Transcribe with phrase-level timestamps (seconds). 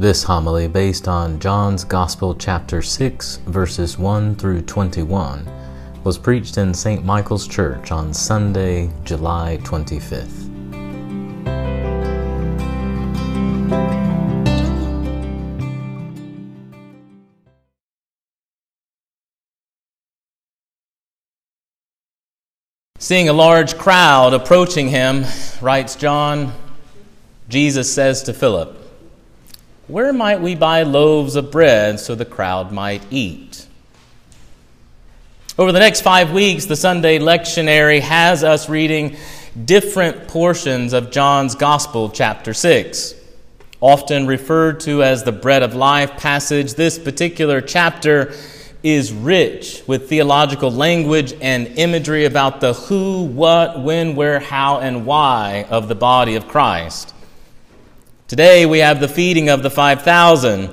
[0.00, 5.46] This homily, based on John's Gospel, chapter 6, verses 1 through 21,
[6.04, 7.04] was preached in St.
[7.04, 10.48] Michael's Church on Sunday, July 25th.
[22.98, 25.26] Seeing a large crowd approaching him,
[25.60, 26.54] writes John,
[27.50, 28.79] Jesus says to Philip,
[29.90, 33.66] Where might we buy loaves of bread so the crowd might eat?
[35.58, 39.16] Over the next five weeks, the Sunday lectionary has us reading
[39.64, 43.16] different portions of John's Gospel, chapter 6.
[43.80, 48.32] Often referred to as the bread of life passage, this particular chapter
[48.84, 55.04] is rich with theological language and imagery about the who, what, when, where, how, and
[55.04, 57.12] why of the body of Christ.
[58.30, 60.70] Today we have the feeding of the 5,000.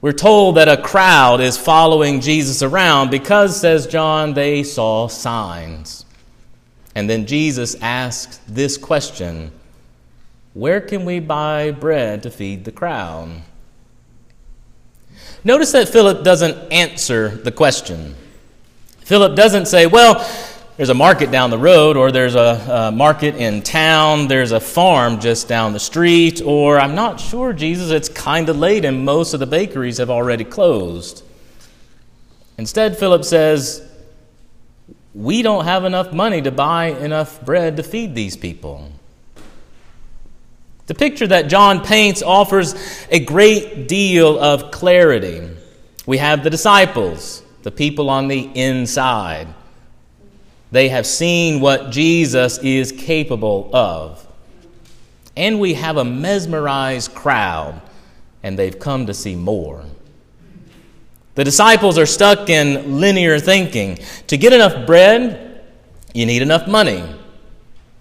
[0.00, 6.06] We're told that a crowd is following Jesus around because, says John, they saw signs.
[6.94, 9.52] And then Jesus asks this question
[10.54, 13.42] Where can we buy bread to feed the crowd?
[15.44, 18.14] Notice that Philip doesn't answer the question.
[19.00, 20.26] Philip doesn't say, Well,
[20.78, 24.60] there's a market down the road, or there's a, a, market in town, there's a
[24.60, 29.04] farm just down the street, or I'm not sure, Jesus, it's kind of late and
[29.04, 31.24] most of the bakeries have already closed.
[32.58, 33.84] Instead, Philip says,
[35.14, 38.92] We don't have enough money to buy enough bread to feed these people.
[40.86, 42.76] The picture that John paints offers
[43.10, 45.42] a great deal of clarity.
[46.06, 49.48] We have the disciples, the people on the inside.
[50.70, 54.26] They have seen what Jesus is capable of.
[55.36, 57.80] And we have a mesmerized crowd,
[58.42, 59.84] and they've come to see more.
[61.36, 63.98] The disciples are stuck in linear thinking.
[64.26, 65.64] To get enough bread,
[66.12, 67.04] you need enough money.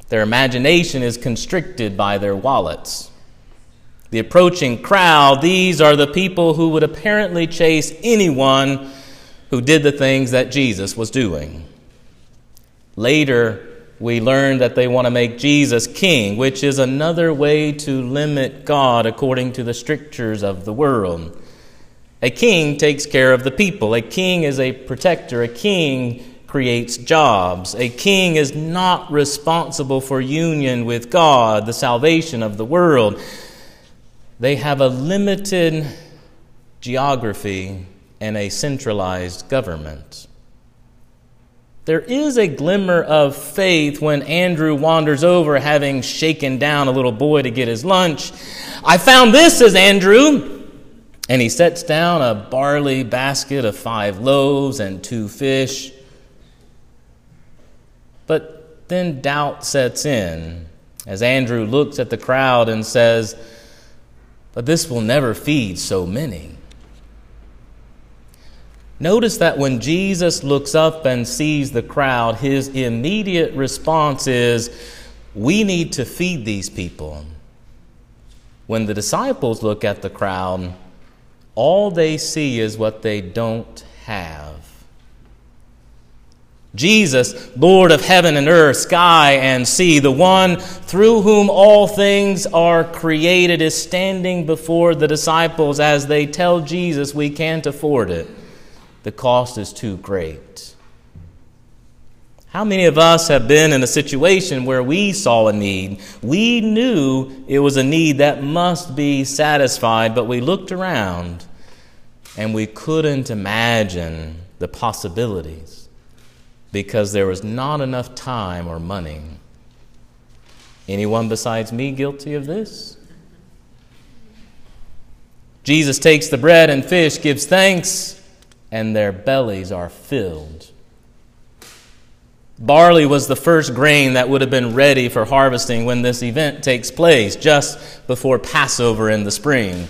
[0.10, 3.12] Their imagination is constricted by their wallets.
[4.10, 8.90] The approaching crowd, these are the people who would apparently chase anyone
[9.50, 11.68] who did the things that Jesus was doing.
[12.98, 13.66] Later,
[14.00, 18.66] we learn that they want to make Jesus king, which is another way to limit
[18.66, 21.42] God according to the strictures of the world.
[22.22, 26.98] A king takes care of the people, a king is a protector, a king creates
[26.98, 27.76] jobs.
[27.76, 33.22] A king is not responsible for union with God, the salvation of the world.
[34.40, 35.86] They have a limited
[36.80, 37.86] geography
[38.20, 40.28] and a centralized government.
[41.88, 47.14] There is a glimmer of faith when Andrew wanders over, having shaken down a little
[47.14, 48.34] boy to get his lunch.
[48.84, 50.68] I found this, says Andrew.
[51.30, 55.94] And he sets down a barley basket of five loaves and two fish.
[58.26, 60.66] But then doubt sets in
[61.06, 63.34] as Andrew looks at the crowd and says,
[64.52, 66.57] But this will never feed so many.
[69.00, 74.72] Notice that when Jesus looks up and sees the crowd, his immediate response is,
[75.36, 77.26] We need to feed these people.
[78.66, 80.74] When the disciples look at the crowd,
[81.54, 84.56] all they see is what they don't have.
[86.76, 92.46] Jesus, Lord of heaven and earth, sky and sea, the one through whom all things
[92.46, 98.28] are created, is standing before the disciples as they tell Jesus, We can't afford it.
[99.08, 100.76] The cost is too great.
[102.48, 106.02] How many of us have been in a situation where we saw a need?
[106.22, 111.46] We knew it was a need that must be satisfied, but we looked around
[112.36, 115.88] and we couldn't imagine the possibilities
[116.74, 119.22] because there was not enough time or money.
[120.90, 122.98] Anyone besides me guilty of this?
[125.64, 128.17] Jesus takes the bread and fish, gives thanks,
[128.72, 130.72] and their bellies are filled.
[132.60, 136.64] Barley was the first grain that would have been ready for harvesting when this event
[136.64, 139.88] takes place, just before Passover in the spring.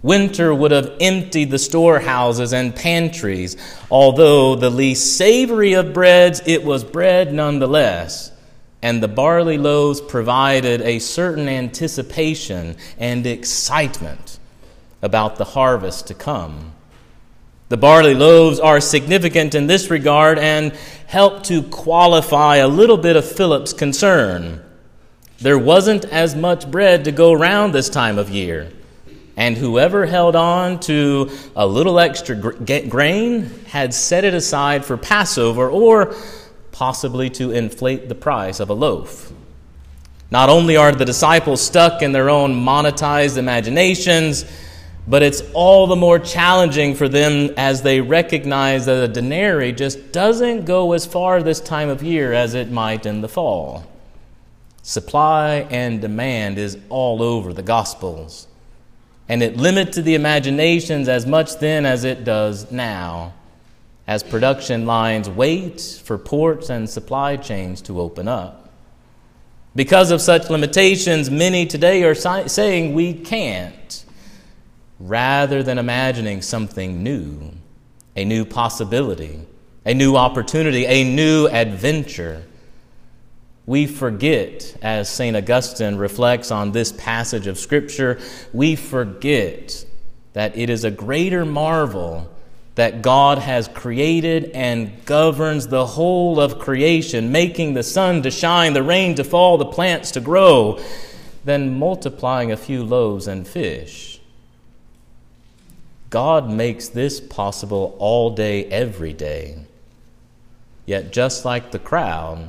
[0.00, 3.56] Winter would have emptied the storehouses and pantries.
[3.90, 8.30] Although the least savory of breads, it was bread nonetheless.
[8.80, 14.38] And the barley loaves provided a certain anticipation and excitement
[15.02, 16.74] about the harvest to come.
[17.68, 20.72] The barley loaves are significant in this regard and
[21.06, 24.62] help to qualify a little bit of Philip's concern.
[25.38, 28.72] There wasn't as much bread to go around this time of year.
[29.36, 35.68] And whoever held on to a little extra grain had set it aside for Passover
[35.68, 36.14] or
[36.72, 39.30] possibly to inflate the price of a loaf.
[40.30, 44.44] Not only are the disciples stuck in their own monetized imaginations,
[45.08, 50.12] but it's all the more challenging for them as they recognize that a denarii just
[50.12, 53.90] doesn't go as far this time of year as it might in the fall.
[54.82, 58.48] Supply and demand is all over the Gospels,
[59.30, 63.32] and it limited the imaginations as much then as it does now,
[64.06, 68.70] as production lines wait for ports and supply chains to open up.
[69.74, 74.04] Because of such limitations, many today are saying we can't
[75.00, 77.52] rather than imagining something new,
[78.16, 79.40] a new possibility,
[79.84, 82.44] a new opportunity, a new adventure.
[83.66, 85.36] We forget, as St.
[85.36, 88.18] Augustine reflects on this passage of Scripture,
[88.52, 89.84] we forget
[90.32, 92.30] that it is a greater marvel
[92.74, 98.72] that God has created and governs the whole of creation, making the sun to shine,
[98.72, 100.78] the rain to fall, the plants to grow,
[101.44, 104.17] than multiplying a few loaves and fish.
[106.10, 109.58] God makes this possible all day, every day.
[110.86, 112.48] Yet, just like the crowd,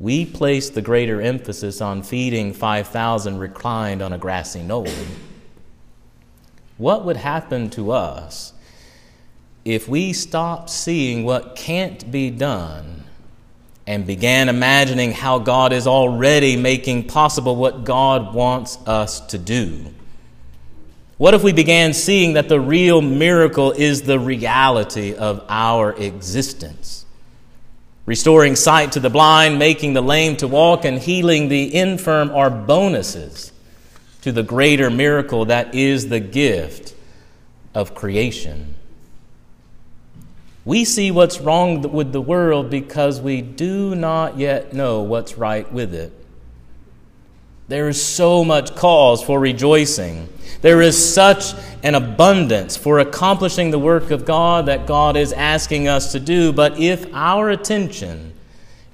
[0.00, 4.88] we place the greater emphasis on feeding 5,000 reclined on a grassy knoll.
[6.76, 8.52] What would happen to us
[9.64, 13.04] if we stopped seeing what can't be done
[13.86, 19.94] and began imagining how God is already making possible what God wants us to do?
[21.18, 27.06] What if we began seeing that the real miracle is the reality of our existence?
[28.04, 32.50] Restoring sight to the blind, making the lame to walk, and healing the infirm are
[32.50, 33.50] bonuses
[34.20, 36.94] to the greater miracle that is the gift
[37.74, 38.74] of creation.
[40.66, 45.70] We see what's wrong with the world because we do not yet know what's right
[45.72, 46.12] with it.
[47.68, 50.28] There is so much cause for rejoicing.
[50.66, 51.54] There is such
[51.84, 56.52] an abundance for accomplishing the work of God that God is asking us to do.
[56.52, 58.32] But if our attention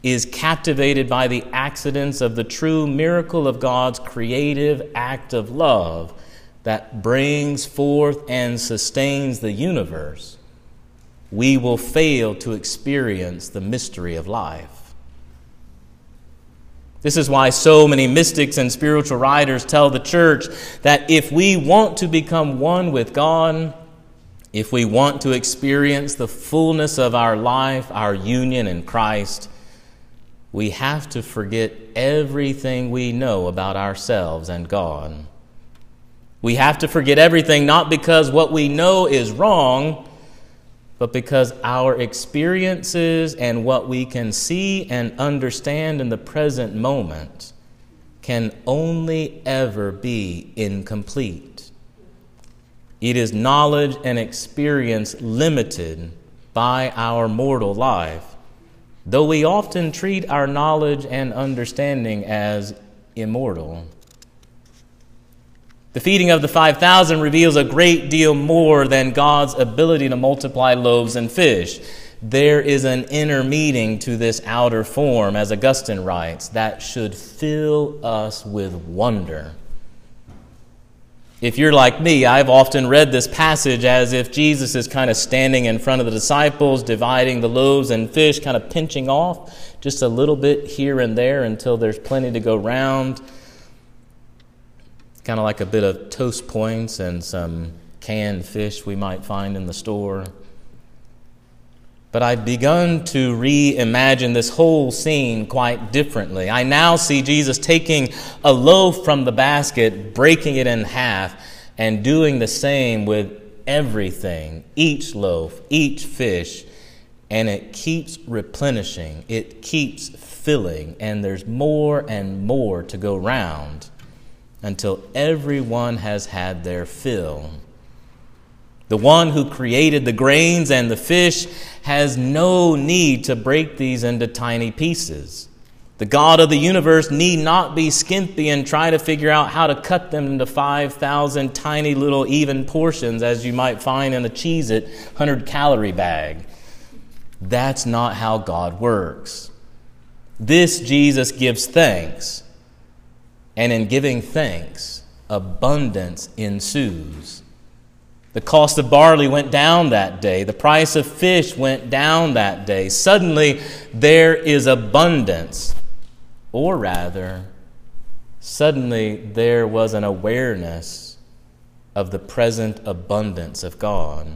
[0.03, 6.13] is captivated by the accidents of the true miracle of God's creative act of love
[6.65, 10.37] that brings forth and sustains the universe,
[11.31, 14.82] we will fail to experience the mystery of life.
[17.03, 20.47] This is why so many mystics and spiritual writers tell the church
[20.83, 23.75] that if we want to become one with God,
[24.53, 29.51] if we want to experience the fullness of our life, our union in Christ,
[30.53, 35.27] we have to forget everything we know about ourselves and God.
[36.41, 40.09] We have to forget everything not because what we know is wrong
[41.03, 47.53] but because our experiences and what we can see and understand in the present moment
[48.21, 51.73] can only ever be incomplete.
[53.01, 56.13] It is knowledge and experience limited
[56.55, 58.37] by our mortal life,
[59.05, 62.77] though we often treat our knowledge and understanding as
[63.17, 63.89] immortal.
[65.93, 70.73] The feeding of the 5,000 reveals a great deal more than God's ability to multiply
[70.73, 71.81] loaves and fish.
[72.23, 78.05] There is an inner meaning to this outer form, as Augustine writes, that should fill
[78.05, 79.53] us with wonder.
[81.43, 85.17] If you're like me, I've often read this passage as if Jesus is kind of
[85.17, 89.77] standing in front of the disciples, dividing the loaves and fish, kind of pinching off
[89.81, 93.21] just a little bit here and there until there's plenty to go round
[95.25, 99.57] kind of like a bit of toast points and some canned fish we might find
[99.57, 100.27] in the store.
[102.11, 106.51] But I've begun to reimagine this whole scene quite differently.
[106.51, 108.13] I now see Jesus taking
[108.45, 111.35] a loaf from the basket, breaking it in half,
[111.79, 116.65] and doing the same with everything each loaf, each fish,
[117.31, 123.89] and it keeps replenishing, it keeps filling, and there's more and more to go round
[124.63, 127.51] until everyone has had their fill.
[128.89, 131.47] The one who created the grains and the fish
[131.83, 135.49] has no need to break these into tiny pieces.
[135.99, 139.67] The God of the universe need not be skimpy and try to figure out how
[139.67, 144.29] to cut them into 5,000 tiny little even portions as you might find in a
[144.29, 146.45] Cheez It 100 calorie bag.
[147.41, 149.51] That's not how God works.
[150.39, 152.43] This Jesus gives thanks
[153.57, 157.43] and in giving thanks, abundance ensues.
[158.33, 160.45] The cost of barley went down that day.
[160.45, 162.89] The price of fish went down that day.
[162.89, 163.61] Suddenly,
[163.93, 165.75] there is abundance.
[166.51, 167.47] Or rather,
[168.41, 171.19] suddenly there was an awareness
[171.95, 174.29] of the present abundance of God.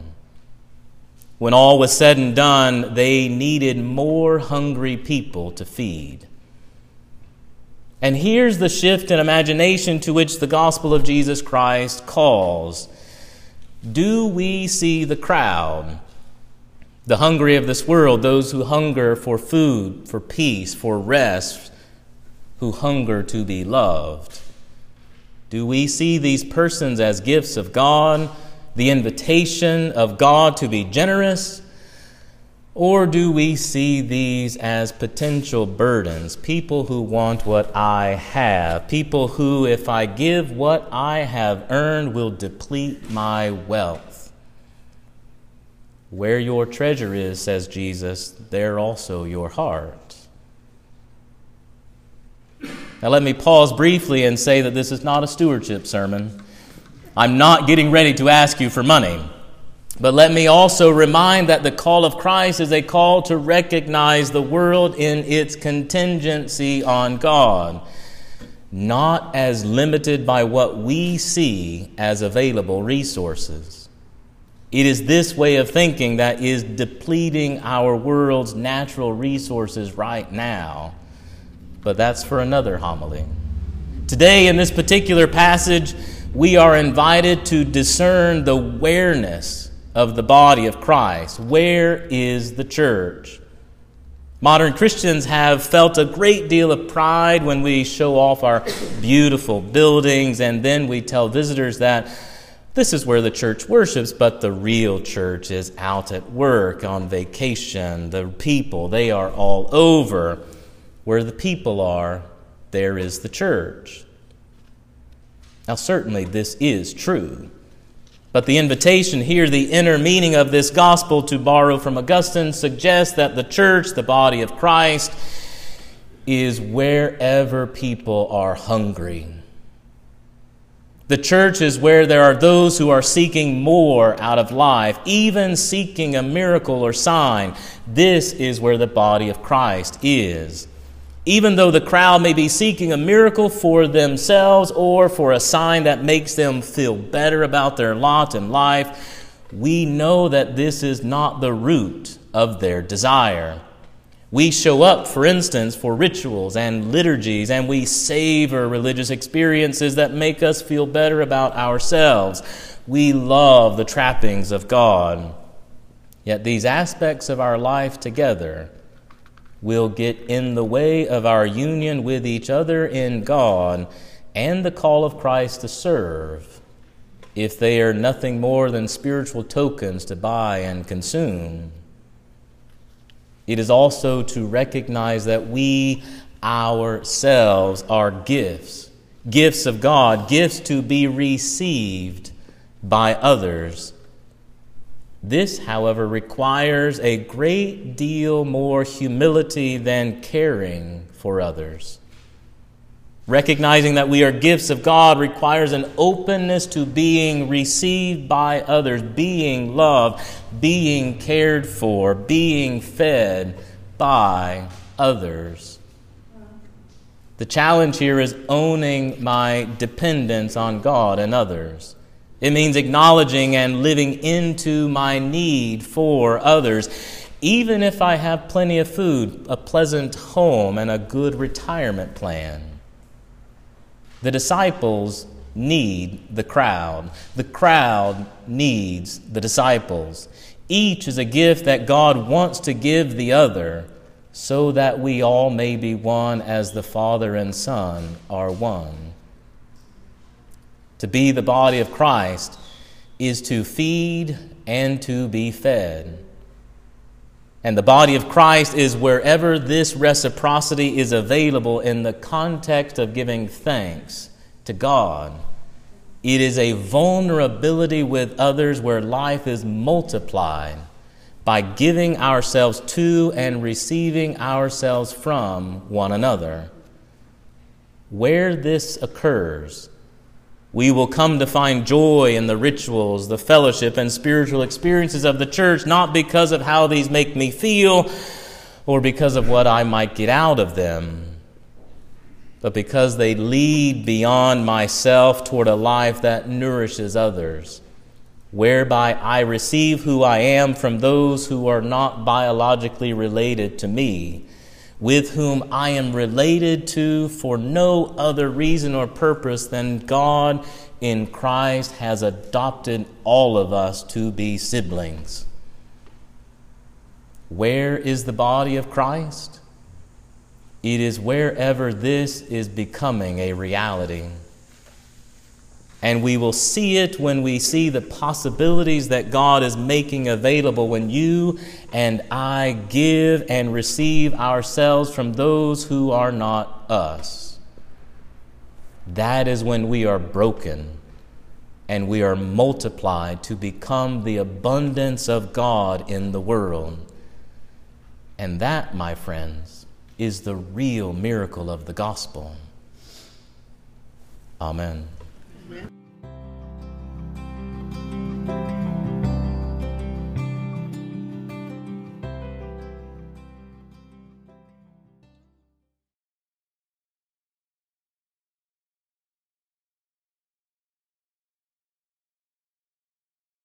[1.39, 6.27] When all was said and done, they needed more hungry people to feed.
[8.01, 12.87] And here's the shift in imagination to which the gospel of Jesus Christ calls.
[13.89, 15.99] Do we see the crowd,
[17.05, 21.71] the hungry of this world, those who hunger for food, for peace, for rest,
[22.59, 24.41] who hunger to be loved?
[25.49, 28.29] Do we see these persons as gifts of God,
[28.75, 31.61] the invitation of God to be generous?
[32.77, 36.35] Or do we see these as potential burdens?
[36.35, 38.87] People who want what I have.
[38.87, 44.31] People who, if I give what I have earned, will deplete my wealth.
[46.11, 50.15] Where your treasure is, says Jesus, there also your heart.
[53.01, 56.43] Now, let me pause briefly and say that this is not a stewardship sermon.
[57.17, 59.19] I'm not getting ready to ask you for money.
[59.99, 64.29] But let me also remind that the call of Christ is a call to recognize
[64.29, 67.81] the world in its contingency on God,
[68.71, 73.89] not as limited by what we see as available resources.
[74.71, 80.93] It is this way of thinking that is depleting our world's natural resources right now.
[81.81, 83.25] But that's for another homily.
[84.07, 85.95] Today, in this particular passage,
[86.35, 89.66] we are invited to discern the awareness
[89.97, 91.39] of the body of Christ.
[91.39, 93.39] Where is the church?
[94.41, 98.63] Modern Christians have felt a great deal of pride when we show off our
[99.01, 102.15] beautiful buildings and then we tell visitors that
[102.75, 107.09] this is where the church worships, but the real church is out at work, on
[107.09, 108.11] vacation.
[108.11, 110.37] The people, they are all over.
[111.05, 112.21] Where the people are,
[112.69, 114.05] there is the church.
[115.67, 117.49] Now, certainly, this is true.
[118.31, 123.15] But the invitation here, the inner meaning of this gospel, to borrow from Augustine, suggests
[123.15, 125.11] that the church, the body of Christ,
[126.25, 129.27] is wherever people are hungry.
[131.07, 135.55] The church is where there are those who are seeking more out of life, even
[135.55, 137.55] seeking a miracle or sign.
[137.87, 140.67] This is where the body of Christ is.
[141.27, 145.83] Even though the crowd may be seeking a miracle for themselves or for a sign
[145.83, 151.03] that makes them feel better about their lot in life, we know that this is
[151.03, 153.59] not the root of their desire.
[154.31, 160.13] We show up, for instance, for rituals and liturgies, and we savor religious experiences that
[160.13, 162.41] make us feel better about ourselves.
[162.87, 165.35] We love the trappings of God.
[166.23, 168.71] Yet these aspects of our life together
[169.61, 173.87] will get in the way of our union with each other in God
[174.35, 176.61] and the call of Christ to serve
[177.35, 181.71] if they are nothing more than spiritual tokens to buy and consume.
[183.45, 186.03] It is also to recognize that we
[186.43, 188.89] ourselves are gifts,
[189.29, 192.31] gifts of God, gifts to be received
[192.83, 193.93] by others
[195.23, 201.99] this, however, requires a great deal more humility than caring for others.
[203.25, 209.01] Recognizing that we are gifts of God requires an openness to being received by others,
[209.01, 210.23] being loved,
[210.61, 213.61] being cared for, being fed
[213.97, 215.77] by others.
[217.37, 221.95] The challenge here is owning my dependence on God and others.
[222.39, 226.89] It means acknowledging and living into my need for others,
[227.41, 232.79] even if I have plenty of food, a pleasant home, and a good retirement plan.
[234.21, 235.25] The disciples
[235.55, 240.27] need the crowd, the crowd needs the disciples.
[240.69, 243.85] Each is a gift that God wants to give the other
[244.31, 249.06] so that we all may be one as the Father and Son are one.
[250.99, 252.57] To be the body of Christ
[253.19, 256.23] is to feed and to be fed.
[257.63, 263.13] And the body of Christ is wherever this reciprocity is available in the context of
[263.13, 264.29] giving thanks
[264.65, 265.33] to God.
[266.23, 270.77] It is a vulnerability with others where life is multiplied
[271.45, 276.69] by giving ourselves to and receiving ourselves from one another.
[278.09, 279.89] Where this occurs,
[280.73, 285.39] We will come to find joy in the rituals, the fellowship, and spiritual experiences of
[285.39, 288.11] the church, not because of how these make me feel
[288.85, 291.37] or because of what I might get out of them,
[292.61, 297.81] but because they lead beyond myself toward a life that nourishes others,
[298.51, 304.45] whereby I receive who I am from those who are not biologically related to me
[304.99, 310.65] with whom I am related to for no other reason or purpose than God
[310.99, 315.45] in Christ has adopted all of us to be siblings.
[317.49, 319.59] Where is the body of Christ?
[320.81, 324.25] It is wherever this is becoming a reality.
[326.01, 330.87] And we will see it when we see the possibilities that God is making available
[330.87, 331.57] when you
[331.91, 337.57] and I give and receive ourselves from those who are not us.
[339.07, 340.97] That is when we are broken
[341.87, 347.11] and we are multiplied to become the abundance of God in the world.
[348.37, 349.85] And that, my friends,
[350.17, 352.55] is the real miracle of the gospel.
[354.59, 355.07] Amen.
[355.67, 355.96] Amen.